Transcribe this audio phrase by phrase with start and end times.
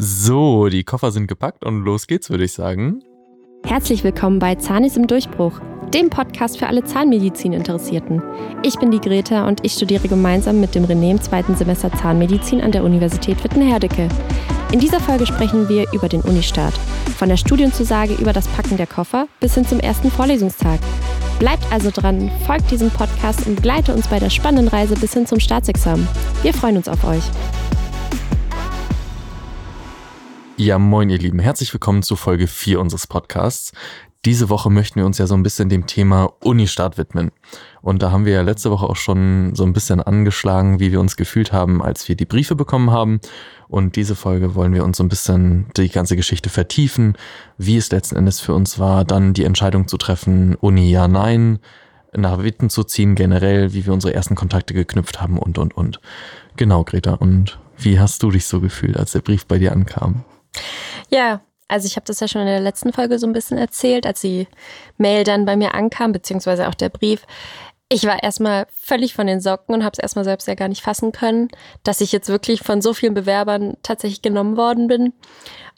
[0.00, 3.02] So, die Koffer sind gepackt und los geht's, würde ich sagen.
[3.66, 5.60] Herzlich willkommen bei Zanis im Durchbruch,
[5.92, 8.22] dem Podcast für alle Zahnmedizin-Interessierten.
[8.62, 12.60] Ich bin die Greta und ich studiere gemeinsam mit dem René im zweiten Semester Zahnmedizin
[12.60, 14.08] an der Universität Witten-Herdecke.
[14.70, 16.74] In dieser Folge sprechen wir über den Unistart.
[17.16, 20.78] Von der Studienzusage über das Packen der Koffer bis hin zum ersten Vorlesungstag.
[21.40, 25.26] Bleibt also dran, folgt diesem Podcast und begleite uns bei der spannenden Reise bis hin
[25.26, 26.06] zum Staatsexamen.
[26.42, 27.24] Wir freuen uns auf euch.
[30.60, 33.70] Ja, moin ihr Lieben, herzlich willkommen zu Folge 4 unseres Podcasts.
[34.24, 37.30] Diese Woche möchten wir uns ja so ein bisschen dem Thema Unistart widmen.
[37.80, 40.98] Und da haben wir ja letzte Woche auch schon so ein bisschen angeschlagen, wie wir
[40.98, 43.20] uns gefühlt haben, als wir die Briefe bekommen haben.
[43.68, 47.16] Und diese Folge wollen wir uns so ein bisschen die ganze Geschichte vertiefen,
[47.56, 51.60] wie es letzten Endes für uns war, dann die Entscheidung zu treffen, Uni ja, nein,
[52.12, 56.00] nach Witten zu ziehen generell, wie wir unsere ersten Kontakte geknüpft haben und, und, und.
[56.56, 57.14] Genau, Greta.
[57.14, 60.24] Und wie hast du dich so gefühlt, als der Brief bei dir ankam?
[61.10, 64.06] Ja, also ich habe das ja schon in der letzten Folge so ein bisschen erzählt,
[64.06, 64.48] als die
[64.96, 67.24] Mail dann bei mir ankam, beziehungsweise auch der Brief.
[67.90, 70.82] Ich war erstmal völlig von den Socken und habe es erstmal selbst ja gar nicht
[70.82, 71.48] fassen können,
[71.84, 75.12] dass ich jetzt wirklich von so vielen Bewerbern tatsächlich genommen worden bin.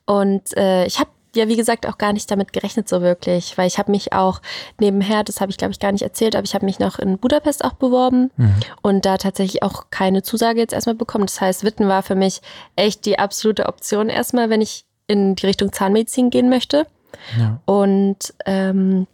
[0.06, 3.66] Und äh, ich habe ja, wie gesagt, auch gar nicht damit gerechnet so wirklich, weil
[3.66, 4.40] ich habe mich auch
[4.78, 7.18] nebenher, das habe ich glaube ich gar nicht erzählt, aber ich habe mich noch in
[7.18, 8.54] Budapest auch beworben mhm.
[8.82, 11.26] und da tatsächlich auch keine Zusage jetzt erstmal bekommen.
[11.26, 12.40] Das heißt, Witten war für mich
[12.76, 16.86] echt die absolute Option erstmal, wenn ich in die Richtung Zahnmedizin gehen möchte.
[17.38, 17.60] Ja.
[17.64, 19.06] Und ähm,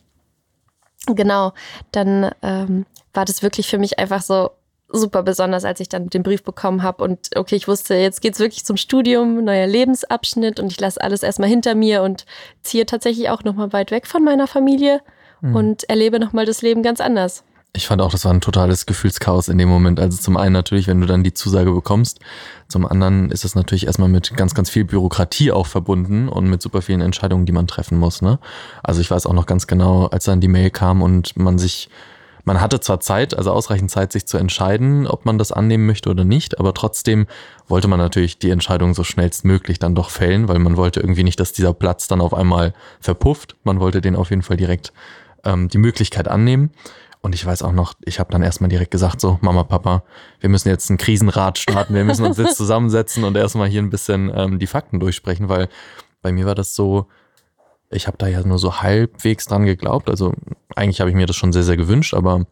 [1.06, 1.53] genau,
[1.92, 4.51] dann ähm, war das wirklich für mich einfach so
[4.89, 8.39] super besonders, als ich dann den Brief bekommen habe und okay, ich wusste, jetzt geht's
[8.39, 12.25] wirklich zum Studium, neuer Lebensabschnitt und ich lasse alles erstmal hinter mir und
[12.62, 15.01] ziehe tatsächlich auch nochmal weit weg von meiner Familie
[15.41, 15.57] mhm.
[15.57, 17.42] und erlebe nochmal das Leben ganz anders.
[17.77, 20.01] Ich fand auch, das war ein totales Gefühlschaos in dem Moment.
[20.01, 22.20] Also zum einen natürlich, wenn du dann die Zusage bekommst.
[22.69, 26.62] Zum anderen ist es natürlich erstmal mit ganz, ganz viel Bürokratie auch verbunden und mit
[26.62, 28.23] super vielen Entscheidungen, die man treffen muss.
[28.23, 28.39] Ne?
[28.83, 31.91] Also ich weiß auch noch ganz genau, als dann die Mail kam und man sich,
[32.47, 36.08] man hatte zwar Zeit, also ausreichend Zeit, sich zu entscheiden, ob man das annehmen möchte
[36.08, 37.27] oder nicht, aber trotzdem
[37.67, 41.40] wollte man natürlich die Entscheidung so schnellstmöglich dann doch fällen, weil man wollte irgendwie nicht,
[41.40, 43.57] dass dieser Platz dann auf einmal verpufft.
[43.64, 44.92] Man wollte den auf jeden Fall direkt
[45.45, 46.70] ähm, die Möglichkeit annehmen.
[47.20, 50.05] Und ich weiß auch noch, ich habe dann erstmal direkt gesagt, so, Mama, Papa,
[50.39, 53.90] wir müssen jetzt einen Krisenrat starten, wir müssen uns jetzt zusammensetzen und erstmal hier ein
[53.90, 55.68] bisschen ähm, die Fakten durchsprechen, weil
[56.23, 57.08] bei mir war das so,
[57.91, 60.11] ich habe da ja nur so halbwegs dran geglaubt.
[60.11, 60.33] Also
[60.74, 62.47] eigentlich habe ich mir das schon sehr, sehr gewünscht, aber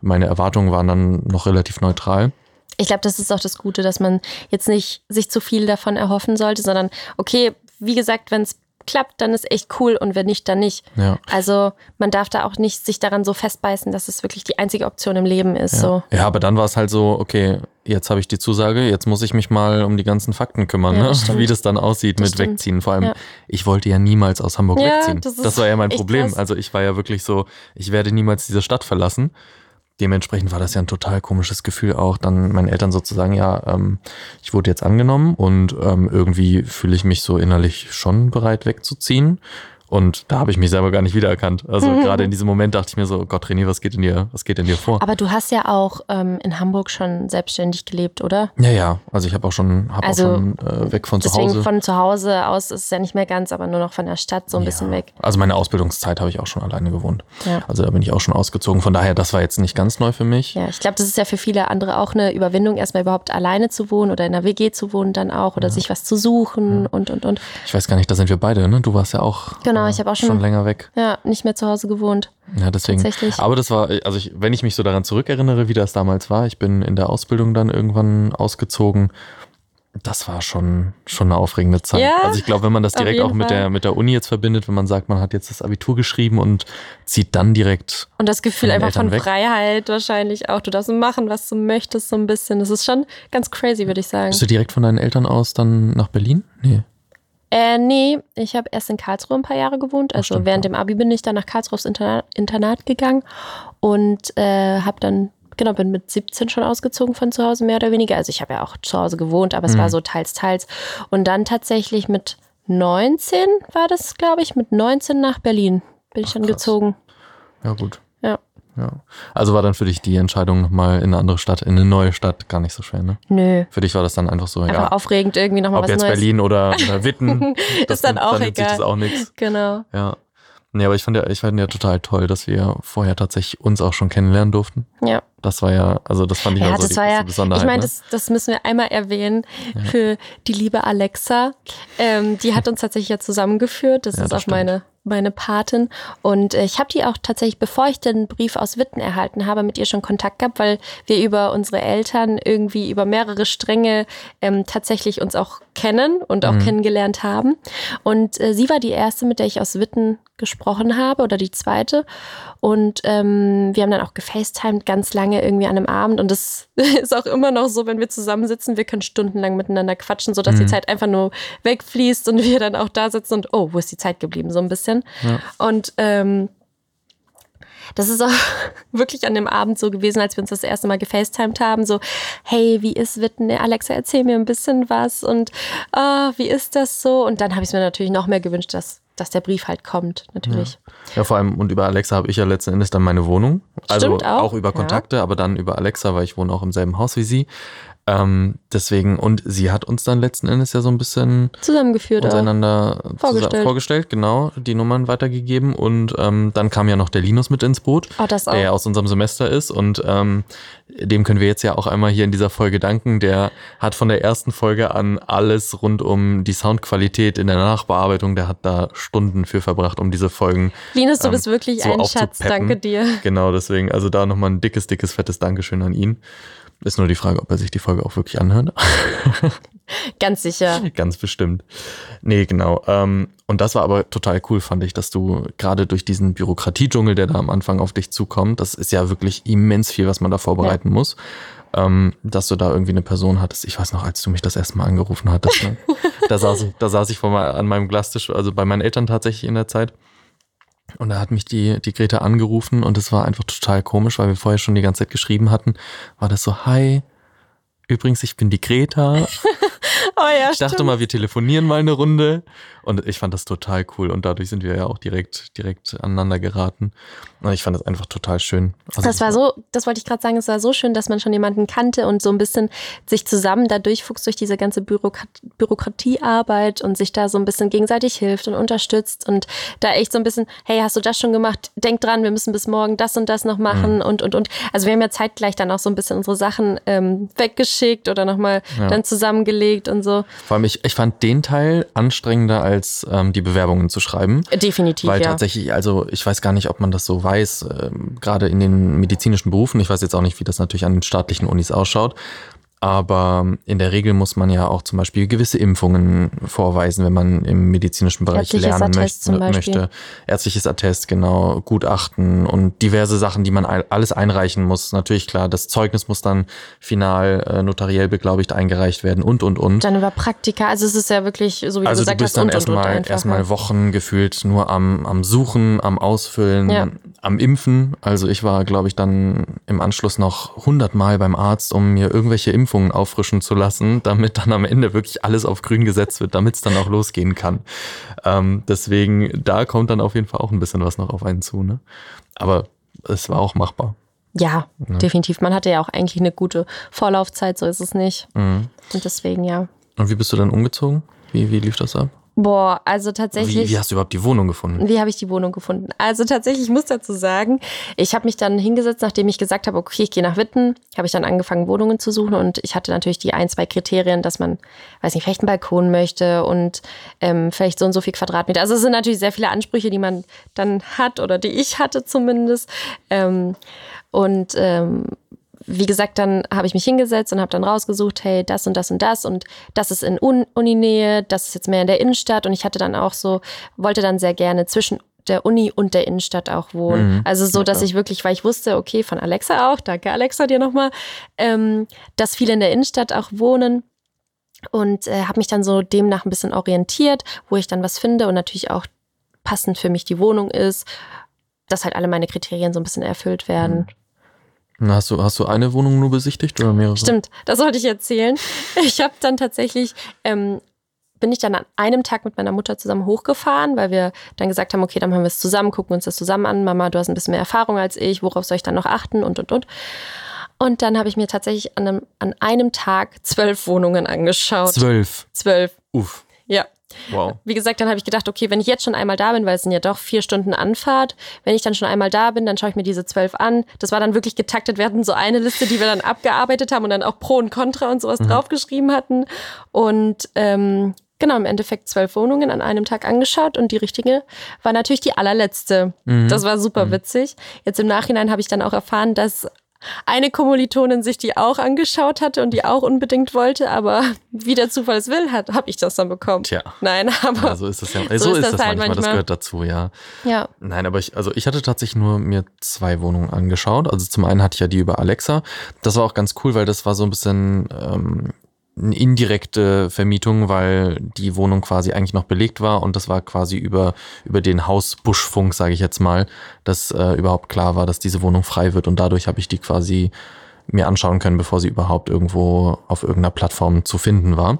[0.00, 2.32] meine Erwartungen waren dann noch relativ neutral.
[2.76, 5.96] Ich glaube, das ist auch das Gute, dass man jetzt nicht sich zu viel davon
[5.96, 10.26] erhoffen sollte, sondern okay, wie gesagt, wenn es klappt, dann ist echt cool und wenn
[10.26, 10.84] nicht, dann nicht.
[10.96, 11.18] Ja.
[11.30, 14.86] Also man darf da auch nicht sich daran so festbeißen, dass es wirklich die einzige
[14.86, 15.74] Option im Leben ist.
[15.74, 16.02] Ja, so.
[16.10, 19.22] ja aber dann war es halt so, okay, jetzt habe ich die Zusage, jetzt muss
[19.22, 21.38] ich mich mal um die ganzen Fakten kümmern, ja, das ne?
[21.38, 22.50] wie das dann aussieht das mit stimmt.
[22.52, 22.80] Wegziehen.
[22.82, 23.12] Vor allem,
[23.46, 25.20] ich wollte ja niemals aus Hamburg wegziehen.
[25.20, 26.28] Das, das, war ja mein Problem.
[26.28, 26.38] Krass.
[26.38, 29.30] Also ich war ja wirklich so, ich werde niemals diese Stadt verlassen
[30.00, 33.98] dementsprechend war das ja ein total komisches Gefühl auch, dann meinen Eltern sozusagen, ja, ähm,
[34.42, 39.40] ich wurde jetzt angenommen und ähm, irgendwie fühle ich mich so innerlich schon bereit wegzuziehen.
[39.88, 41.64] Und da habe ich mich selber gar nicht wiedererkannt.
[41.68, 42.02] Also mhm.
[42.02, 44.44] gerade in diesem Moment dachte ich mir so, Gott, René, was geht in dir, was
[44.44, 45.02] geht in dir vor?
[45.02, 48.50] Aber du hast ja auch ähm, in Hamburg schon selbstständig gelebt, oder?
[48.58, 48.98] Ja, ja.
[49.12, 51.40] Also ich habe auch schon, hab also, auch schon äh, weg von zu Hause.
[51.40, 54.06] Deswegen von zu Hause aus ist es ja nicht mehr ganz, aber nur noch von
[54.06, 54.66] der Stadt so ein ja.
[54.66, 55.12] bisschen weg.
[55.20, 57.24] Also meine Ausbildungszeit habe ich auch schon alleine gewohnt.
[57.46, 57.62] Ja.
[57.66, 58.82] Also da bin ich auch schon ausgezogen.
[58.82, 60.54] Von daher, das war jetzt nicht ganz neu für mich.
[60.54, 63.68] Ja, ich glaube, das ist ja für viele andere auch eine Überwindung, erstmal überhaupt alleine
[63.68, 65.74] zu wohnen oder in einer WG zu wohnen dann auch oder ja.
[65.74, 67.40] sich was zu suchen und, und, und.
[67.64, 68.80] Ich weiß gar nicht, da sind wir beide, ne?
[68.80, 69.60] Du warst ja auch.
[69.62, 70.90] Genau, ich habe auch schon, schon länger weg.
[70.96, 72.32] Ja, nicht mehr zu Hause gewohnt.
[72.56, 73.02] Ja, deswegen.
[73.02, 73.38] Tatsächlich.
[73.38, 76.46] Aber das war, also ich, wenn ich mich so daran zurückerinnere, wie das damals war,
[76.46, 79.12] ich bin in der Ausbildung dann irgendwann ausgezogen.
[80.02, 82.00] Das war schon, schon eine aufregende Zeit.
[82.00, 84.28] Ja, also ich glaube, wenn man das direkt auch mit der, mit der Uni jetzt
[84.28, 86.66] verbindet, wenn man sagt, man hat jetzt das Abitur geschrieben und
[87.04, 88.08] zieht dann direkt.
[88.18, 89.22] Und das Gefühl einfach von weg.
[89.22, 90.60] Freiheit wahrscheinlich auch.
[90.60, 92.60] Du darfst machen, was du möchtest, so ein bisschen.
[92.60, 94.30] Das ist schon ganz crazy, würde ich sagen.
[94.30, 96.44] Bist du direkt von deinen Eltern aus dann nach Berlin?
[96.62, 96.82] Nee.
[97.50, 100.14] Äh, nee, ich habe erst in Karlsruhe ein paar Jahre gewohnt.
[100.14, 100.70] Also stimmt, während ja.
[100.70, 103.22] dem Abi bin ich dann nach Karlsruhe aufs Internat, Internat gegangen
[103.80, 107.90] und äh, habe dann, genau, bin mit 17 schon ausgezogen von zu Hause, mehr oder
[107.90, 108.16] weniger.
[108.16, 109.78] Also ich habe ja auch zu Hause gewohnt, aber es mhm.
[109.78, 110.66] war so teils, teils.
[111.10, 112.36] Und dann tatsächlich mit
[112.66, 116.56] 19 war das, glaube ich, mit 19 nach Berlin bin ich Ach, dann krass.
[116.56, 116.96] gezogen.
[117.64, 118.00] Ja, gut.
[118.78, 118.84] Ja.
[118.84, 118.92] Ja.
[119.34, 122.12] Also war dann für dich die Entscheidung nochmal in eine andere Stadt, in eine neue
[122.12, 123.18] Stadt gar nicht so schwer, ne?
[123.28, 123.64] Nö.
[123.70, 124.88] Für dich war das dann einfach so, einfach ja.
[124.88, 126.12] aufregend irgendwie nochmal was jetzt Neues.
[126.14, 126.72] Berlin oder,
[127.02, 127.54] Witten.
[127.88, 128.68] ist dann auch dann egal.
[128.68, 129.32] Sich das auch nichts.
[129.36, 129.84] Genau.
[129.92, 130.16] Ja.
[130.72, 133.80] Nee, aber ich fand ja, ich fand ja total toll, dass wir vorher tatsächlich uns
[133.80, 134.86] auch schon kennenlernen durften.
[135.02, 135.22] Ja.
[135.40, 137.62] Das war ja, also das fand ich Ja, auch so das die war ja, Besonderheit.
[137.62, 137.82] ich meine, ne?
[137.82, 139.44] das, das müssen wir einmal erwähnen
[139.90, 141.52] für die liebe Alexa.
[141.98, 144.04] Ähm, die hat uns tatsächlich ja zusammengeführt.
[144.06, 145.88] Das Ja, ist das auch meine, meine Patin.
[146.22, 149.62] Und äh, ich habe die auch tatsächlich, bevor ich den Brief aus Witten erhalten habe,
[149.62, 154.06] mit ihr schon Kontakt gehabt, weil wir über unsere Eltern irgendwie über mehrere Stränge
[154.40, 156.50] ähm, tatsächlich uns auch kennen und Mhm.
[156.50, 157.56] auch kennengelernt haben.
[158.02, 161.50] Und äh, sie war die erste, mit der ich aus Witten gesprochen habe oder die
[161.50, 162.06] zweite.
[162.60, 166.20] Und ähm, wir haben dann auch gefacetimed ganz lange irgendwie an einem Abend.
[166.20, 170.34] Und das ist auch immer noch so, wenn wir zusammensitzen, wir können stundenlang miteinander quatschen,
[170.34, 170.60] sodass Mhm.
[170.60, 171.30] die Zeit einfach nur
[171.64, 174.50] wegfließt und wir dann auch da sitzen und oh, wo ist die Zeit geblieben?
[174.50, 174.97] So ein bisschen.
[175.22, 175.40] Ja.
[175.58, 176.48] Und ähm,
[177.94, 178.30] das ist auch
[178.92, 181.86] wirklich an dem Abend so gewesen, als wir uns das erste Mal gefacetimed haben.
[181.86, 182.00] So,
[182.44, 183.50] hey, wie ist Witten?
[183.50, 185.50] Alexa, erzähl mir ein bisschen was und
[185.92, 187.26] ah, wie ist das so?
[187.26, 189.84] Und dann habe ich es mir natürlich noch mehr gewünscht, dass, dass der Brief halt
[189.84, 190.78] kommt, natürlich.
[191.16, 193.62] Ja, vor allem, und über Alexa habe ich ja letzten Endes dann meine Wohnung.
[193.88, 194.74] Also Stimmt auch, auch über ja.
[194.74, 197.46] Kontakte, aber dann über Alexa, weil ich wohne auch im selben Haus wie sie.
[198.10, 202.30] Ähm, deswegen, und sie hat uns dann letzten Endes ja so ein bisschen Zusammengeführt auch.
[202.30, 203.52] untereinander Vorgestellt.
[203.52, 205.74] zusa- vorgestellt, genau, die Nummern weitergegeben.
[205.74, 208.86] Und ähm, dann kam ja noch der Linus mit ins Boot, Oh, der ja aus
[208.86, 209.70] unserem Semester ist.
[209.70, 210.44] Und ähm,
[210.88, 213.20] dem können wir jetzt ja auch einmal hier in dieser Folge danken.
[213.20, 218.36] Der hat von der ersten Folge an alles rund um die Soundqualität in der Nachbearbeitung,
[218.36, 221.92] der hat da Stunden für verbracht, um diese Folgen Linus, du ähm, bist wirklich so
[221.92, 222.38] ein Schatz.
[222.38, 223.04] Danke dir.
[223.22, 226.18] Genau, deswegen, also da nochmal ein dickes, dickes, fettes Dankeschön an ihn.
[226.84, 228.72] Ist nur die Frage, ob er sich die Folge auch wirklich anhört.
[230.20, 230.80] Ganz sicher.
[230.94, 231.64] Ganz bestimmt.
[232.22, 232.82] Nee, genau.
[232.86, 237.14] Ähm, und das war aber total cool, fand ich, dass du gerade durch diesen Bürokratiedschungel,
[237.14, 240.30] der da am Anfang auf dich zukommt, das ist ja wirklich immens viel, was man
[240.30, 241.16] da vorbereiten muss,
[241.74, 243.64] ähm, dass du da irgendwie eine Person hattest.
[243.64, 245.76] Ich weiß noch, als du mich das erste Mal angerufen hattest, ne?
[246.28, 249.06] da, saß ich, da saß ich vor mal an meinem Glastisch, also bei meinen Eltern
[249.06, 249.92] tatsächlich in der Zeit.
[250.96, 254.28] Und da hat mich die, die Greta angerufen und es war einfach total komisch, weil
[254.28, 255.74] wir vorher schon die ganze Zeit geschrieben hatten.
[256.18, 257.02] War das so, hi,
[257.88, 259.26] übrigens, ich bin die Greta.
[260.20, 260.86] Oh ja, Ich dachte stimmt.
[260.88, 262.42] mal, wir telefonieren mal eine Runde.
[262.82, 264.10] Und ich fand das total cool.
[264.10, 266.92] Und dadurch sind wir ja auch direkt, direkt aneinander geraten.
[267.42, 268.72] Und ich fand das einfach total schön.
[268.96, 271.20] Also Das war so, das wollte ich gerade sagen, es war so schön, dass man
[271.20, 272.70] schon jemanden kannte und so ein bisschen
[273.06, 275.28] sich zusammen da durchfuchst durch diese ganze Bürokrat
[275.58, 279.46] Bürokratiearbeit und sich da so ein bisschen gegenseitig hilft und unterstützt und
[279.80, 281.70] da echt so ein bisschen, hey, hast du das schon gemacht?
[281.76, 284.02] Denk dran, wir müssen bis morgen das und das noch machen Mhm.
[284.02, 284.48] und und und.
[284.72, 288.24] Also wir haben ja zeitgleich dann auch so ein bisschen unsere Sachen ähm, weggeschickt oder
[288.24, 288.88] nochmal Ja.
[288.88, 290.07] dann zusammengelegt und so.
[290.46, 294.42] Vor allem, ich, ich fand den Teil anstrengender als ähm, die Bewerbungen zu schreiben.
[294.52, 295.30] Definitiv, Weil ja.
[295.30, 298.98] tatsächlich, also ich weiß gar nicht, ob man das so weiß, ähm, gerade in den
[298.98, 302.14] medizinischen Berufen, ich weiß jetzt auch nicht, wie das natürlich an den staatlichen Unis ausschaut,
[302.80, 307.44] aber in der Regel muss man ja auch zum Beispiel gewisse Impfungen vorweisen, wenn man
[307.44, 309.90] im medizinischen Bereich Ärztliches lernen möchte, möchte.
[310.28, 314.92] Ärztliches Attest, genau, Gutachten und diverse Sachen, die man all- alles einreichen muss.
[314.92, 316.46] Natürlich klar, das Zeugnis muss dann
[316.78, 319.82] final äh, notariell beglaubigt eingereicht werden und, und, und.
[319.82, 322.36] Dann über Praktika, also es ist ja wirklich, so wie Also du gesagt bist hast,
[322.36, 323.48] dann und, und, und erstmal einfach, erstmal ja.
[323.48, 326.86] Wochen gefühlt nur am, am Suchen, am Ausfüllen, Ja.
[327.22, 327.94] am Impfen.
[328.00, 332.52] Also ich war, glaube ich, dann im Anschluss noch hundertmal beim Arzt, um mir irgendwelche
[332.52, 336.56] Impfungen auffrischen zu lassen, damit dann am Ende wirklich alles auf grün gesetzt wird, damit
[336.56, 337.60] es dann auch losgehen kann.
[338.24, 341.42] Ähm, deswegen, da kommt dann auf jeden Fall auch ein bisschen was noch auf einen
[341.42, 341.62] zu.
[341.62, 341.80] Ne?
[342.34, 342.68] Aber
[343.04, 343.94] es war auch machbar.
[344.34, 345.40] Ja, definitiv.
[345.40, 348.28] Man hatte ja auch eigentlich eine gute Vorlaufzeit, so ist es nicht.
[348.34, 348.68] Mhm.
[348.92, 349.68] Und deswegen, ja.
[349.96, 351.02] Und wie bist du dann umgezogen?
[351.32, 352.08] Wie, wie lief das ab?
[352.40, 353.68] Boah, also tatsächlich.
[353.68, 354.88] Wie, wie hast du überhaupt die Wohnung gefunden?
[354.88, 355.88] Wie habe ich die Wohnung gefunden?
[355.98, 357.58] Also tatsächlich, ich muss dazu sagen,
[357.96, 361.04] ich habe mich dann hingesetzt, nachdem ich gesagt habe, okay, ich gehe nach Witten, habe
[361.04, 364.38] ich dann angefangen, Wohnungen zu suchen und ich hatte natürlich die ein, zwei Kriterien, dass
[364.38, 364.58] man,
[365.02, 366.80] weiß nicht, vielleicht einen Balkon möchte und
[367.20, 368.60] ähm, vielleicht so und so viel Quadratmeter.
[368.60, 370.22] Also es sind natürlich sehr viele Ansprüche, die man
[370.54, 372.70] dann hat oder die ich hatte zumindest.
[373.10, 373.56] Ähm,
[374.12, 375.06] und ähm,
[375.68, 378.90] wie gesagt, dann habe ich mich hingesetzt und habe dann rausgesucht, hey, das und das
[378.90, 379.44] und das und
[379.74, 382.78] das ist in Un Uninähe, das ist jetzt mehr in der Innenstadt und ich hatte
[382.78, 383.42] dann auch so,
[383.76, 387.16] wollte dann sehr gerne zwischen der Uni und der Innenstadt auch wohnen.
[387.16, 387.20] Mhm.
[387.24, 390.58] Also so, dass ich wirklich, weil ich wusste, okay, von Alexa auch, danke Alexa dir
[390.58, 390.90] nochmal,
[391.36, 393.82] ähm, dass viele in der Innenstadt auch wohnen
[394.70, 398.26] und äh, habe mich dann so demnach ein bisschen orientiert, wo ich dann was finde
[398.26, 398.86] und natürlich auch
[399.44, 400.86] passend für mich die Wohnung ist,
[401.68, 403.86] dass halt alle meine Kriterien so ein bisschen erfüllt werden.
[404.80, 406.96] Na, Hast du, hast du eine Wohnung nur besichtigt oder mehrere?
[406.96, 408.36] Stimmt, das wollte ich erzählen.
[408.82, 409.94] Ich habe dann tatsächlich,
[410.24, 410.60] ähm,
[411.18, 414.72] bin ich dann an einem Tag mit meiner Mutter zusammen hochgefahren, weil wir dann gesagt
[414.72, 416.62] haben, okay, dann machen wir es zusammen, gucken uns das zusammen an.
[416.62, 419.24] Mama, du hast ein bisschen mehr Erfahrung als ich, worauf soll ich dann noch achten
[419.24, 419.66] und, und, und.
[420.58, 424.74] Und dann habe ich mir tatsächlich an einem, an einem Tag zwölf Wohnungen angeschaut.
[424.74, 425.26] Zwölf.
[425.32, 425.76] Zwölf.
[425.92, 426.24] Uff.
[426.46, 426.66] Ja,
[427.10, 427.34] Wow.
[427.44, 429.56] Wie gesagt, dann habe ich gedacht, okay, wenn ich jetzt schon einmal da bin, weil
[429.56, 432.56] es sind ja doch vier Stunden Anfahrt, wenn ich dann schon einmal da bin, dann
[432.56, 433.64] schaue ich mir diese zwölf an.
[433.78, 434.78] Das war dann wirklich getaktet.
[434.78, 437.50] Wir hatten so eine Liste, die wir dann abgearbeitet haben und dann auch Pro und
[437.50, 438.28] Contra und sowas mhm.
[438.28, 439.26] draufgeschrieben hatten.
[439.70, 444.22] Und ähm, genau, im Endeffekt zwölf Wohnungen an einem Tag angeschaut und die richtige
[444.62, 445.92] war natürlich die allerletzte.
[446.04, 446.28] Mhm.
[446.28, 446.92] Das war super mhm.
[446.92, 447.36] witzig.
[447.64, 449.48] Jetzt im Nachhinein habe ich dann auch erfahren, dass
[450.06, 454.70] eine Kommilitonin sich die auch angeschaut hatte und die auch unbedingt wollte, aber wie der
[454.70, 456.44] Zufall es will, hat, habe ich das dann bekommen.
[456.44, 456.62] Tja.
[456.80, 458.02] Nein, aber ja, so ist das ja.
[458.10, 459.90] So, so ist, das, das halt manchmal, manchmal, das gehört dazu, ja.
[460.24, 460.48] Ja.
[460.60, 463.92] Nein, aber ich, also ich hatte tatsächlich nur mir zwei Wohnungen angeschaut.
[463.92, 465.42] Also zum einen hatte ich ja die über Alexa.
[465.82, 468.32] Das war auch ganz cool, weil das war so ein bisschen ähm,
[468.80, 473.56] eine indirekte Vermietung, weil die Wohnung quasi eigentlich noch belegt war und das war quasi
[473.56, 473.94] über,
[474.24, 476.26] über den Hausbuschfunk, sage ich jetzt mal,
[476.64, 479.58] dass äh, überhaupt klar war, dass diese Wohnung frei wird und dadurch habe ich die
[479.58, 480.10] quasi
[480.70, 484.58] mir anschauen können, bevor sie überhaupt irgendwo auf irgendeiner Plattform zu finden war.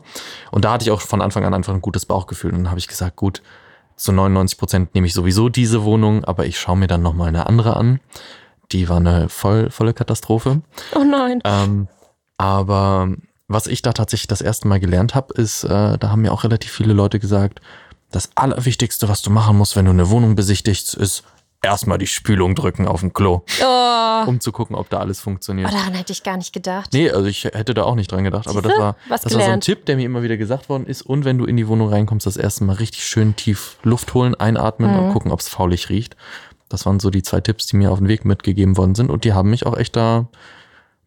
[0.50, 2.78] Und da hatte ich auch von Anfang an einfach ein gutes Bauchgefühl und dann habe
[2.78, 3.42] ich gesagt, gut,
[3.96, 7.46] zu 99 Prozent nehme ich sowieso diese Wohnung, aber ich schaue mir dann nochmal eine
[7.46, 8.00] andere an.
[8.72, 10.62] Die war eine voll, volle Katastrophe.
[10.94, 11.40] Oh nein.
[11.44, 11.88] Ähm,
[12.37, 13.08] aber
[13.49, 16.45] was ich da tatsächlich das erste Mal gelernt habe, ist, äh, da haben mir auch
[16.45, 17.61] relativ viele Leute gesagt,
[18.11, 21.25] das Allerwichtigste, was du machen musst, wenn du eine Wohnung besichtigst, ist
[21.62, 23.43] erstmal die Spülung drücken auf dem Klo.
[23.62, 24.25] Oh.
[24.26, 25.71] Um zu gucken, ob da alles funktioniert.
[25.71, 26.93] Oh, daran hätte ich gar nicht gedacht.
[26.93, 28.49] Nee, also ich hätte da auch nicht dran gedacht.
[28.49, 30.87] Aber das war, was das war so ein Tipp, der mir immer wieder gesagt worden
[30.87, 31.02] ist.
[31.02, 34.35] Und wenn du in die Wohnung reinkommst, das erste Mal richtig schön tief Luft holen,
[34.35, 34.99] einatmen mhm.
[34.99, 36.17] und gucken, ob es faulig riecht.
[36.69, 39.11] Das waren so die zwei Tipps, die mir auf den Weg mitgegeben worden sind.
[39.11, 40.28] Und die haben mich auch echt da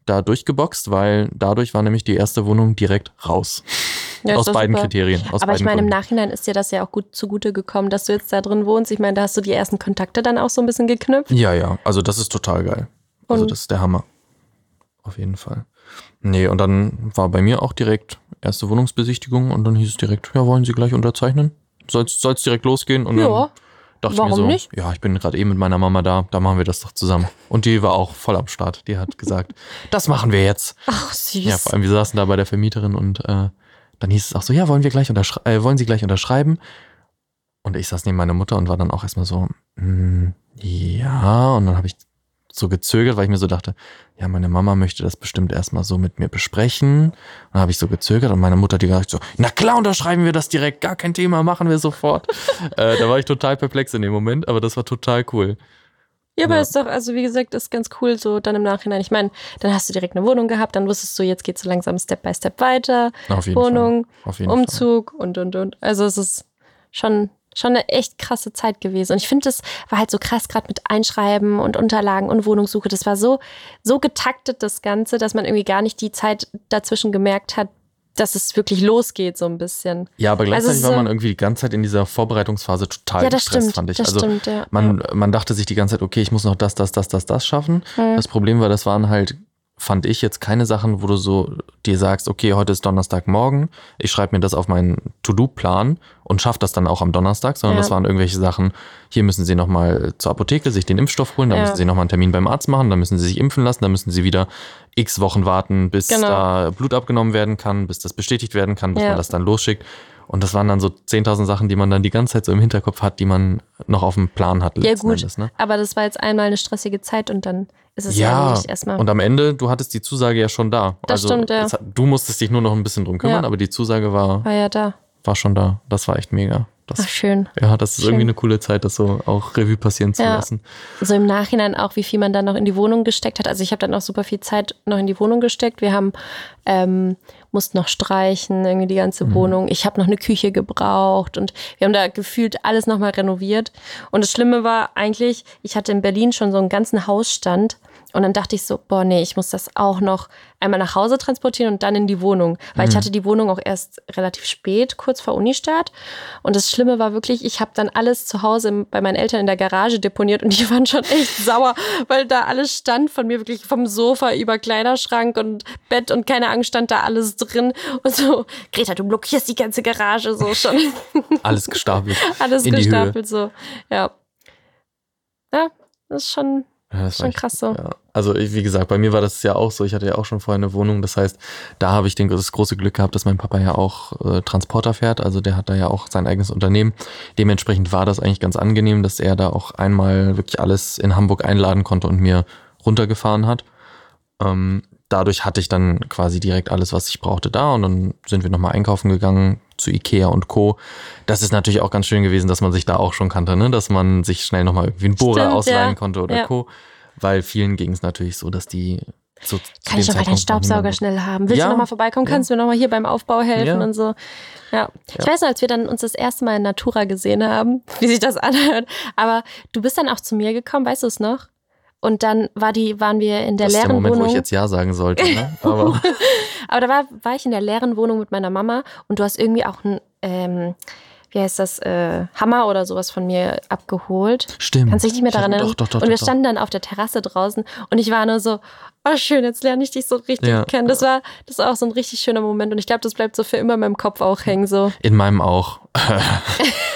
[0.05, 3.63] da durchgeboxt, weil dadurch war nämlich die erste Wohnung direkt raus.
[4.23, 4.83] Ja, aus beiden super.
[4.83, 5.21] Kriterien.
[5.31, 8.05] Aus Aber ich meine, im Nachhinein ist dir das ja auch gut zugute gekommen, dass
[8.05, 8.91] du jetzt da drin wohnst.
[8.91, 11.31] Ich meine, da hast du die ersten Kontakte dann auch so ein bisschen geknüpft.
[11.31, 11.79] Ja, ja.
[11.83, 12.87] Also das ist total geil.
[13.27, 14.03] Also das ist der Hammer.
[15.03, 15.65] Auf jeden Fall.
[16.21, 20.31] Nee, und dann war bei mir auch direkt erste Wohnungsbesichtigung und dann hieß es direkt,
[20.35, 21.51] ja, wollen Sie gleich unterzeichnen?
[21.89, 23.05] Soll es direkt losgehen?
[23.07, 23.27] Und ja.
[23.27, 23.49] Dann
[24.01, 24.69] dachte Warum ich mir so, nicht?
[24.75, 27.27] ja, ich bin gerade eben mit meiner Mama da, da machen wir das doch zusammen.
[27.49, 28.87] Und die war auch voll am Start.
[28.87, 29.53] Die hat gesagt,
[29.91, 30.75] das machen wir jetzt.
[30.87, 31.43] Ach, süß.
[31.43, 33.49] Ja, vor allem wir saßen da bei der Vermieterin und äh,
[33.99, 36.57] dann hieß es auch so, ja, wollen wir gleich unterschreiben, äh, wollen Sie gleich unterschreiben?
[37.63, 41.67] Und ich saß neben meiner Mutter und war dann auch erstmal so, mm, ja, und
[41.67, 41.95] dann habe ich
[42.55, 43.75] so gezögert, weil ich mir so dachte,
[44.17, 47.05] ja, meine Mama möchte das bestimmt erstmal so mit mir besprechen.
[47.05, 47.15] Und
[47.53, 50.31] dann habe ich so gezögert und meine Mutter hat gesagt so, na klar, unterschreiben wir
[50.31, 52.27] das direkt, gar kein Thema, machen wir sofort.
[52.77, 55.57] äh, da war ich total perplex in dem Moment, aber das war total cool.
[56.37, 56.61] Ja, aber ja.
[56.61, 59.01] ist doch, also wie gesagt, ist ganz cool so dann im Nachhinein.
[59.01, 61.67] Ich meine, dann hast du direkt eine Wohnung gehabt, dann wusstest du, jetzt geht so
[61.67, 63.11] langsam Step by Step weiter.
[63.29, 64.29] Auf jeden Wohnung, Fall.
[64.29, 65.19] Auf jeden Umzug Fall.
[65.19, 65.77] und und und.
[65.81, 66.45] Also es ist
[66.91, 69.13] schon schon eine echt krasse Zeit gewesen.
[69.13, 72.89] Und ich finde, das war halt so krass, gerade mit Einschreiben und Unterlagen und Wohnungssuche.
[72.89, 73.39] Das war so,
[73.83, 77.69] so getaktet, das Ganze, dass man irgendwie gar nicht die Zeit dazwischen gemerkt hat,
[78.15, 80.09] dass es wirklich losgeht, so ein bisschen.
[80.17, 83.29] Ja, aber gleichzeitig also war man irgendwie die ganze Zeit in dieser Vorbereitungsphase total ja,
[83.29, 83.97] das gestresst, stimmt, fand ich.
[83.97, 84.67] Das also stimmt, ja.
[84.69, 87.25] man, man dachte sich die ganze Zeit, okay, ich muss noch das, das, das, das,
[87.25, 87.83] das schaffen.
[87.95, 88.17] Hm.
[88.17, 89.35] Das Problem war, das waren halt
[89.81, 91.55] fand ich jetzt keine Sachen, wo du so
[91.87, 96.59] dir sagst, okay, heute ist Donnerstagmorgen, ich schreibe mir das auf meinen To-Do-Plan und schaffe
[96.59, 97.81] das dann auch am Donnerstag, sondern ja.
[97.81, 98.73] das waren irgendwelche Sachen,
[99.09, 101.63] hier müssen sie nochmal zur Apotheke sich den Impfstoff holen, dann ja.
[101.63, 103.89] müssen sie nochmal einen Termin beim Arzt machen, dann müssen sie sich impfen lassen, dann
[103.89, 104.47] müssen sie wieder
[104.93, 106.27] x Wochen warten, bis genau.
[106.27, 109.09] da Blut abgenommen werden kann, bis das bestätigt werden kann, bis ja.
[109.09, 109.83] man das dann losschickt.
[110.27, 112.59] Und das waren dann so 10.000 Sachen, die man dann die ganze Zeit so im
[112.59, 114.77] Hinterkopf hat, die man noch auf dem Plan hat.
[114.77, 115.17] Ja, gut.
[115.17, 115.51] Endes, ne?
[115.57, 118.99] Aber das war jetzt einmal eine stressige Zeit und dann ist es ja, ja erstmal.
[118.99, 120.97] Und am Ende, du hattest die Zusage ja schon da.
[121.07, 121.63] Das also, stimmt, ja.
[121.63, 123.47] Das, du musstest dich nur noch ein bisschen drum kümmern, Ja.
[123.47, 124.93] aber die Zusage war, War ja da.
[125.23, 125.81] war schon da.
[125.89, 126.67] Das war echt mega.
[126.87, 127.47] Das, Ach, schön.
[127.61, 128.05] ja, das ist schön.
[128.09, 130.35] irgendwie eine coole Zeit, das so auch Revue passieren zu Ja.
[130.35, 130.59] lassen.
[130.99, 133.47] So im Nachhinein auch, wie viel man dann noch in die Wohnung gesteckt hat.
[133.47, 135.79] Also ich habe dann auch super viel Zeit noch in die Wohnung gesteckt.
[135.81, 136.11] Wir haben
[136.65, 137.15] ähm,
[137.51, 139.33] mussten noch streichen, irgendwie die ganze Mhm.
[139.33, 139.67] Wohnung.
[139.69, 143.71] Ich habe noch eine Küche gebraucht und wir haben da gefühlt alles nochmal renoviert.
[144.11, 147.77] Und das Schlimme war eigentlich, ich hatte in Berlin schon so einen ganzen Hausstand.
[148.13, 151.17] Und dann dachte ich so, boah, nee, ich muss das auch noch einmal nach Hause
[151.17, 152.57] transportieren und dann in die Wohnung.
[152.75, 152.97] Weil ich Mhm.
[152.99, 155.91] hatte die Wohnung auch erst relativ spät, kurz vor Unistart.
[156.43, 159.45] Und das Schlimme war wirklich, ich habe dann alles zu Hause bei meinen Eltern in
[159.47, 161.73] der Garage deponiert und die waren schon echt sauer,
[162.07, 166.49] weil da alles stand von mir wirklich vom Sofa über Kleiderschrank und Bett und keine
[166.49, 167.73] Ahnung, stand da alles drin.
[168.03, 170.77] Und so, Greta, du blockierst die ganze Garage so schon.
[171.43, 172.17] Alles gestapelt.
[172.39, 173.51] alles In die gestapelt so.
[173.89, 174.11] Ja.
[175.53, 175.69] Ja,
[176.09, 177.67] das ist schon, Ja, das schon echt- krass so.
[177.73, 177.91] Ja.
[178.13, 179.85] Also ich, wie gesagt, bei mir war das ja auch so.
[179.85, 181.01] Ich hatte ja auch schon vorher eine Wohnung.
[181.01, 181.37] Das heißt,
[181.79, 184.93] da habe ich den, das große Glück gehabt, dass mein Papa ja auch äh, Transporter
[184.93, 185.21] fährt.
[185.21, 186.91] Also der hat da ja auch sein eigenes Unternehmen.
[187.37, 191.45] Dementsprechend war das eigentlich ganz angenehm, dass er da auch einmal wirklich alles in Hamburg
[191.45, 192.45] einladen konnte und mir
[192.85, 193.63] runtergefahren hat.
[194.43, 197.73] Ähm, dadurch hatte ich dann quasi direkt alles, was ich brauchte, da.
[197.73, 200.77] Und dann sind wir nochmal einkaufen gegangen zu Ikea und Co.
[201.25, 203.69] Das ist natürlich auch ganz schön gewesen, dass man sich da auch schon kannte, ne?
[203.69, 205.95] dass man sich schnell nochmal irgendwie einen Bohrer Stimmt, ausleihen ja.
[205.95, 206.45] konnte oder Ja.
[206.47, 206.67] Co.
[207.17, 208.99] Weil vielen ging es natürlich so, dass die
[209.43, 211.49] so Kann ich noch mal deinen Staubsauger schnell haben?
[211.49, 211.65] Willst Ja.
[211.65, 212.25] du noch mal vorbeikommen?
[212.27, 213.83] Kannst du mir noch mal hier beim Aufbau helfen Ja.
[213.83, 214.13] und so?
[214.71, 214.89] Ja.
[215.19, 218.07] Ich weiß noch, als wir dann uns das erste Mal in Natura gesehen haben, wie
[218.07, 218.87] sich das anhört.
[219.15, 221.47] Aber du bist dann auch zu mir gekommen, weißt du es noch?
[222.01, 224.29] Und dann war die, waren wir in der Das ist der leeren Moment, wo Wohnung.
[224.31, 225.23] ich jetzt Ja sagen sollte.
[225.23, 225.55] Ne?
[225.63, 226.01] Aber
[226.67, 229.39] Aber da war, war ich in der leeren Wohnung mit meiner Mama und du hast
[229.39, 230.73] irgendwie auch ein, ähm,
[231.29, 234.47] wie heißt das, äh, Hammer oder sowas von mir abgeholt.
[234.59, 234.89] stimmt.
[234.89, 235.75] Kannst dich nicht mehr daran Doch, erinnern?
[235.77, 236.25] Doch, doch, und wir doch, doch.
[236.25, 238.59] standen dann auf der Terrasse draußen und ich war nur so,
[239.07, 240.63] oh schön, jetzt lerne ich dich so richtig Ja.
[240.65, 240.87] kennen.
[240.87, 243.35] Das war, das war auch so ein richtig schöner Moment und ich glaube, das bleibt
[243.35, 244.65] so für immer in meinem Kopf auch hängen.
[244.67, 244.91] So.
[245.01, 245.79] In meinem auch.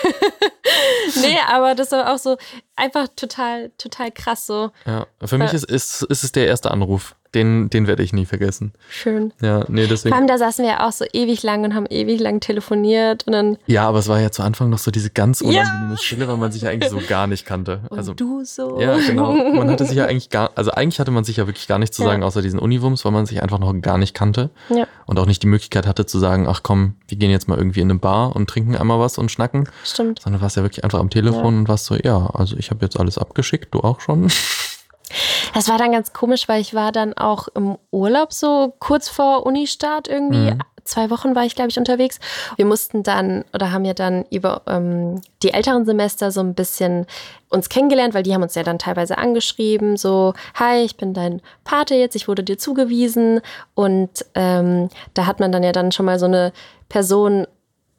[1.22, 2.38] Nee, aber das war auch so
[2.76, 5.08] einfach total, total krass so Ja.
[5.24, 7.16] Für mich ist, ist, ist es der erste Anruf.
[7.36, 8.72] Den, den werde ich nie vergessen.
[8.90, 9.34] schön.
[9.42, 10.16] Ja, nee, Vor deswegen.
[10.16, 13.34] allem da saßen wir ja auch so ewig lang und haben ewig lang telefoniert und
[13.34, 15.48] dann Ja, aber es war ja zu Anfang noch so diese ganz Ja.
[15.50, 17.82] unangenehme Stille, weil man sich ja eigentlich so gar nicht kannte.
[17.90, 18.80] und Also du so.
[18.80, 19.34] Ja, genau.
[19.34, 21.98] Man hatte sich ja eigentlich gar, also eigentlich hatte man sich ja wirklich gar nichts
[21.98, 22.10] zu Ja.
[22.10, 25.26] sagen, außer diesen Univums, weil man sich einfach noch gar nicht kannte Ja, und auch
[25.26, 28.00] nicht die Möglichkeit hatte zu sagen, ach komm, wir gehen jetzt mal irgendwie in eine
[28.00, 30.22] Bar und trinken einmal was und schnacken, stimmt.
[30.22, 32.86] sondern du warst ja wirklich einfach am Telefon und warst so, ja, also ich habe
[32.86, 34.30] jetzt alles abgeschickt, du auch schon.
[35.54, 39.46] Das war dann ganz komisch, weil ich war dann auch im Urlaub so kurz vor
[39.46, 40.52] Unistart irgendwie.
[40.52, 40.60] Mhm.
[40.84, 42.20] Zwei Wochen war ich, glaube ich, unterwegs.
[42.58, 47.08] Wir mussten dann oder haben ja dann über ähm, die älteren Semester so ein bisschen
[47.50, 51.42] uns kennengelernt, weil die haben uns ja dann teilweise angeschrieben, so, hi, ich bin dein
[51.64, 53.42] Pate jetzt, ich wurde dir zugewiesen.
[53.74, 56.54] Und ähm, da hat man dann ja dann schon mal so eine
[56.88, 57.48] Person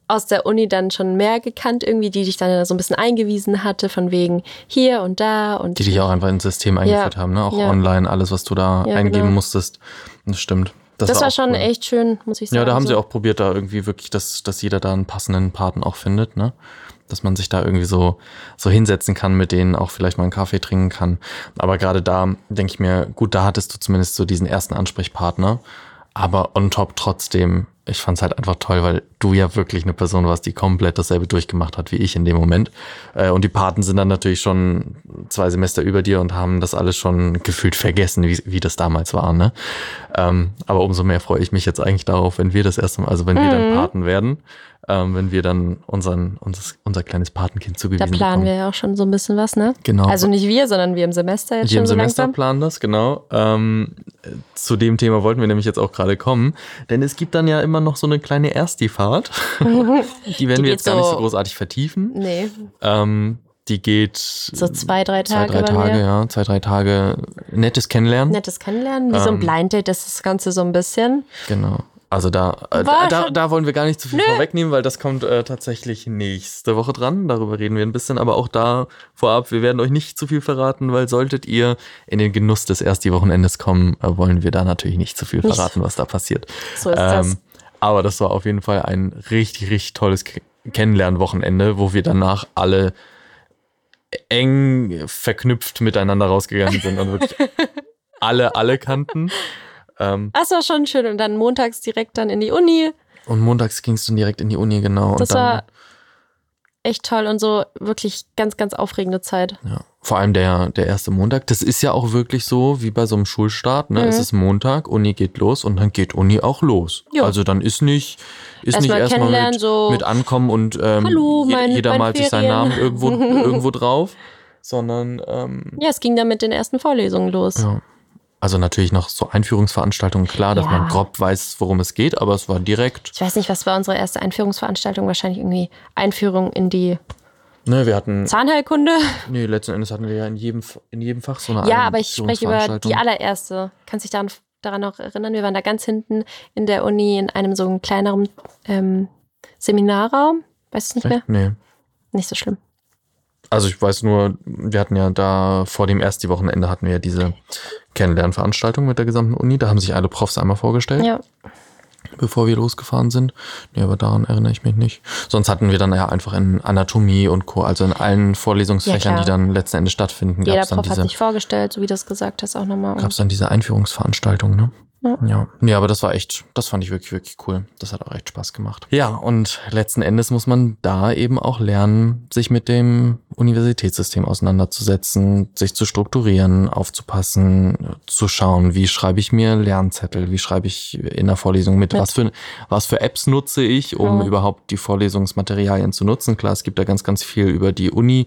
[0.09, 3.65] aus der Uni dann schon mehr gekannt, irgendwie, die dich dann so ein bisschen eingewiesen
[3.65, 7.33] hatte, von wegen hier und da und Die dich auch einfach ins System eingeführt haben,
[7.33, 7.45] ne?
[7.45, 7.69] Auch Ja.
[7.69, 9.35] online, alles, was du da Ja, eingeben genau.
[9.35, 9.79] musstest.
[10.25, 10.73] Das stimmt.
[10.99, 11.57] Das, war auch schon cool.
[11.57, 12.59] echt schön, muss ich sagen.
[12.61, 12.89] Ja, da haben so.
[12.89, 16.37] sie auch probiert, da irgendwie wirklich, dass, dass jeder da einen passenden Paten auch findet,
[16.37, 16.53] ne?
[17.09, 18.19] Dass man sich da irgendwie so,
[18.57, 21.19] so hinsetzen kann, mit denen auch vielleicht mal einen Kaffee trinken kann.
[21.59, 25.61] Aber gerade da denke ich mir, gut, da hattest du zumindest so diesen ersten Ansprechpartner.
[26.15, 30.26] Aber on top trotzdem, ich fand's halt einfach toll, weil du ja wirklich eine Person
[30.26, 32.71] warst, die komplett dasselbe durchgemacht hat wie ich in dem Moment.
[33.14, 34.97] Äh, Und die Paten sind dann natürlich schon
[35.28, 39.14] zwei Semester über dir und haben das alles schon gefühlt vergessen, wie, wie das damals
[39.14, 39.33] war.
[39.33, 39.53] Ne?
[40.16, 43.09] Ähm, aber umso mehr freue ich mich jetzt eigentlich darauf, wenn wir das erste Mal,
[43.09, 43.75] also wenn wir dann Mhm.
[43.75, 44.38] Paten werden,
[44.88, 48.44] ähm, wenn wir dann unseren, unser, unser kleines Patenkind Da zugewiesen planen bekommen.
[48.46, 49.75] wir ja auch schon so ein bisschen was, ne?
[49.83, 50.07] Genau.
[50.07, 52.33] Also nicht wir, sondern wir im Semester jetzt Wir schon im so Semester langsam.
[52.35, 53.25] planen das, genau.
[53.33, 56.55] Ähm, äh, zu dem Thema wollten wir nämlich jetzt auch gerade kommen,
[56.88, 59.31] denn es gibt dann ja immer noch so eine kleine Ersti-Fahrt.
[59.61, 62.12] die werden Die wir jetzt gar nicht so großartig vertiefen.
[62.15, 65.53] Nee, Ähm, die geht so zwei, drei zwei, Tage.
[65.53, 67.17] drei bei Tage, ja, zwei, drei Tage
[67.51, 68.33] nettes Kennenlernen.
[68.33, 71.25] Nettes Kennenlernen, wie so ein Ähm, Blind Date, das ist das Ganze so ein bisschen.
[71.49, 71.81] Genau.
[72.09, 75.25] Also da, äh, da, da, wollen wir gar nicht zu viel vorwegnehmen, weil das kommt
[75.25, 77.27] äh, tatsächlich nächste Woche dran.
[77.27, 80.41] Darüber reden wir ein bisschen, aber auch da vorab, wir werden euch nicht zu viel
[80.41, 84.62] verraten, weil solltet ihr in den Genuss des ersten Wochenendes kommen, äh, wollen wir da
[84.62, 86.47] natürlich nicht zu viel verraten, was da passiert.
[86.77, 87.37] So ist das.
[87.87, 90.40] Aber das war auf jeden Fall ein richtig, richtig tolles Ke-
[90.72, 92.92] Kennenlernwochenende, wo wir danach alle
[94.29, 97.35] eng verknüpft miteinander rausgegangen sind und wirklich
[98.20, 99.31] alle, alle kannten.
[100.01, 101.07] Ähm, Das war schon schön.
[101.07, 102.90] Und dann montags direkt dann in die Uni.
[103.27, 105.16] und montags ging es dann direkt in die Uni, genau.
[105.16, 105.64] Das und dann, war
[106.87, 109.59] echt toll und so wirklich ganz, ganz aufregende Zeit.
[109.64, 111.46] ja, vor allem der, der erste Montag.
[111.49, 113.90] Das ist ja auch wirklich so wie bei so einem Schulstart.
[113.90, 114.03] Ne?
[114.03, 114.09] Mhm.
[114.09, 117.05] Es ist Montag, Uni geht los und dann geht Uni auch los.
[117.12, 117.25] Ja.
[117.25, 118.20] Also dann ist nicht,
[118.62, 121.99] ist Erst nicht mal erstmal mit, so, mit ankommen und ähm, Hallo, mein- jeder meine
[122.05, 122.68] malt sich seinen Ferien.
[122.68, 123.11] Namen irgendwo,
[123.44, 124.12] irgendwo drauf,
[124.62, 127.57] sondern ähm, Ja, es ging dann mit den ersten Vorlesungen los.
[127.62, 127.81] ja.
[128.46, 130.70] Also natürlich noch so Einführungsveranstaltungen, klar, dass Ja.
[130.70, 133.11] man grob weiß, worum es geht, aber es war direkt.
[133.12, 135.04] Ich weiß nicht, was war unsere erste Einführungsveranstaltung?
[135.09, 136.96] Wahrscheinlich irgendwie Einführung in die
[137.64, 138.92] Ne, wir hatten, Zahnheilkunde.
[139.30, 140.61] nee, letzten Endes hatten wir ja in jedem,
[140.92, 143.72] in jedem Fach so eine Ja, aber ich spreche über die allererste.
[143.85, 144.28] Kannst dich daran,
[144.62, 145.32] daran noch erinnern?
[145.32, 146.22] Wir waren da ganz hinten
[146.54, 148.28] in der Uni in einem so einem kleineren
[148.68, 149.09] ähm,
[149.59, 150.44] Seminarraum.
[150.70, 151.22] Weißt du es nicht mehr?
[151.26, 151.50] Nee.
[152.12, 152.59] Nicht so schlimm.
[153.50, 156.98] Also ich weiß nur, wir hatten ja da vor dem ersten Wochenende hatten wir ja
[156.98, 157.32] diese
[157.94, 159.59] Kennenlernveranstaltung mit der gesamten Uni.
[159.59, 161.20] Da haben sich alle Profs einmal vorgestellt, Ja.
[162.18, 163.32] bevor wir losgefahren sind.
[163.74, 165.02] Nee, aber daran erinnere ich mich nicht.
[165.28, 169.20] Sonst hatten wir dann ja einfach in Anatomie und Co., also in allen Vorlesungsfächern, Ja,
[169.22, 171.87] die dann letzten Endes stattfinden, gab Jeder es Prof hat diese, sich vorgestellt, so wie
[171.87, 172.96] du es gesagt hast, auch nochmal.
[172.96, 174.70] gab's dann diese Einführungsveranstaltung, ne?
[175.27, 175.49] Ja.
[175.61, 175.77] ja.
[175.77, 177.64] aber das war echt, das fand ich wirklich, wirklich cool.
[177.79, 178.87] Das hat auch echt Spaß gemacht.
[178.90, 185.51] Ja, und letzten Endes muss man da eben auch lernen, sich mit dem Universitätssystem auseinanderzusetzen,
[185.55, 191.27] sich zu strukturieren, aufzupassen, zu schauen, wie schreibe ich mir Lernzettel, wie schreibe ich in
[191.27, 192.01] der Vorlesung mit, mit.
[192.01, 192.33] was für,
[192.69, 194.27] was für Apps nutze ich, um ja.
[194.27, 196.37] überhaupt die Vorlesungsmaterialien zu nutzen.
[196.37, 198.27] Klar, es gibt da ganz, ganz viel über die Uni,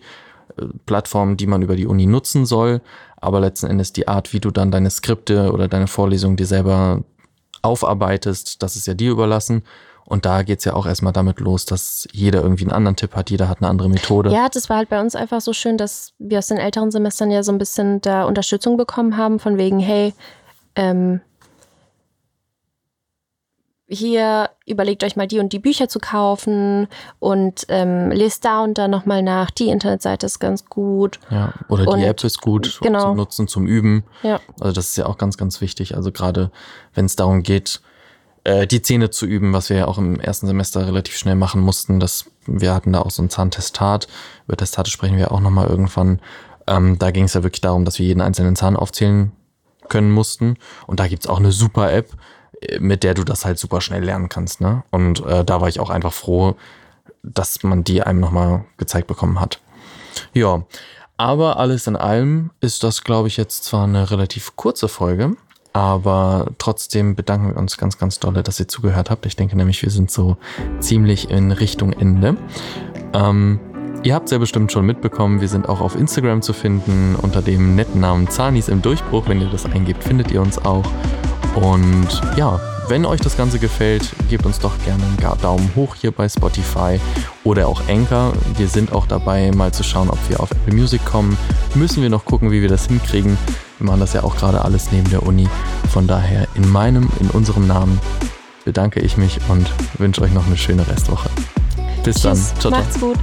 [0.58, 2.82] äh, Plattformen, die man über die Uni nutzen soll
[3.22, 7.04] aber letzten Endes die Art, wie du dann deine Skripte oder deine Vorlesungen dir selber
[7.62, 9.64] aufarbeitest, das ist ja dir überlassen.
[10.06, 13.30] Und da geht's ja auch erstmal damit los, dass jeder irgendwie einen anderen Tipp hat,
[13.30, 14.32] jeder hat eine andere Methode.
[14.32, 17.30] Ja, das war halt bei uns einfach so schön, dass wir aus den älteren Semestern
[17.30, 20.16] ja so ein bisschen da Unterstützung bekommen haben, von wegen, hey,
[20.76, 21.22] ähm,
[23.90, 28.78] hier überlegt euch mal die und die Bücher zu kaufen und ähm, lest da und
[28.78, 29.50] da nochmal nach.
[29.50, 31.20] Die Internetseite ist ganz gut.
[31.32, 33.02] Ja, oder die und, App ist gut genau.
[33.02, 34.04] zum Nutzen, zum Üben.
[34.22, 34.40] Ja.
[34.60, 35.96] Also das ist ja auch ganz, ganz wichtig.
[35.96, 36.52] Also gerade
[36.94, 37.82] wenn es darum geht,
[38.44, 41.62] äh, die Zähne zu üben, was wir ja auch im ersten Semester relativ schnell machen
[41.62, 42.00] mussten.
[42.00, 44.08] dass wir hatten da auch so ein Zahntestat.
[44.48, 46.20] Über Testate sprechen wir auch nochmal irgendwann.
[46.68, 49.32] Ähm, da ging es ja wirklich darum, dass wir jeden einzelnen Zahn aufzählen
[49.88, 50.58] können mussten.
[50.86, 52.12] Und da gibt's auch eine super App,
[52.80, 54.62] mit der du das halt super schnell lernen kannst.
[54.62, 54.84] Ne?
[54.92, 56.56] Und äh, da war ich auch einfach froh,
[57.24, 59.60] dass man die einem nochmal gezeigt bekommen hat.
[60.34, 60.64] Ja,
[61.18, 65.36] aber alles in allem ist das, glaube ich, jetzt zwar eine relativ kurze Folge,
[65.74, 69.26] aber trotzdem bedanken wir uns ganz, ganz dolle, dass ihr zugehört habt.
[69.26, 70.38] Ich denke nämlich, wir sind so
[70.80, 72.38] ziemlich in Richtung Ende.
[73.14, 73.60] Ähm,
[74.04, 77.42] ihr habt es ja bestimmt schon mitbekommen, wir sind auch auf Instagram zu finden unter
[77.42, 79.28] dem netten Namen Zanis im Durchbruch.
[79.28, 80.86] Wenn ihr das eingebt, findet ihr uns auch.
[81.62, 86.12] Und ja, wenn euch das Ganze gefällt, gebt uns doch gerne einen Daumen hoch hier
[86.12, 87.00] bei Spotify
[87.44, 88.34] oder auch Anchor.
[88.58, 91.38] Wir sind auch dabei, mal zu schauen, ob wir auf Apple Music kommen.
[91.76, 93.38] Müssen wir noch gucken, wie wir das hinkriegen.
[93.78, 95.48] Wir machen das ja auch gerade alles neben der Uni.
[95.92, 98.00] Von daher in meinem, in unserem Namen
[98.64, 101.30] bedanke ich mich und wünsche euch noch eine schöne Restwoche.
[102.04, 102.36] Bis Tschüss, dann.
[102.60, 102.72] Ciao, ciao.
[102.72, 103.18] Macht's gut.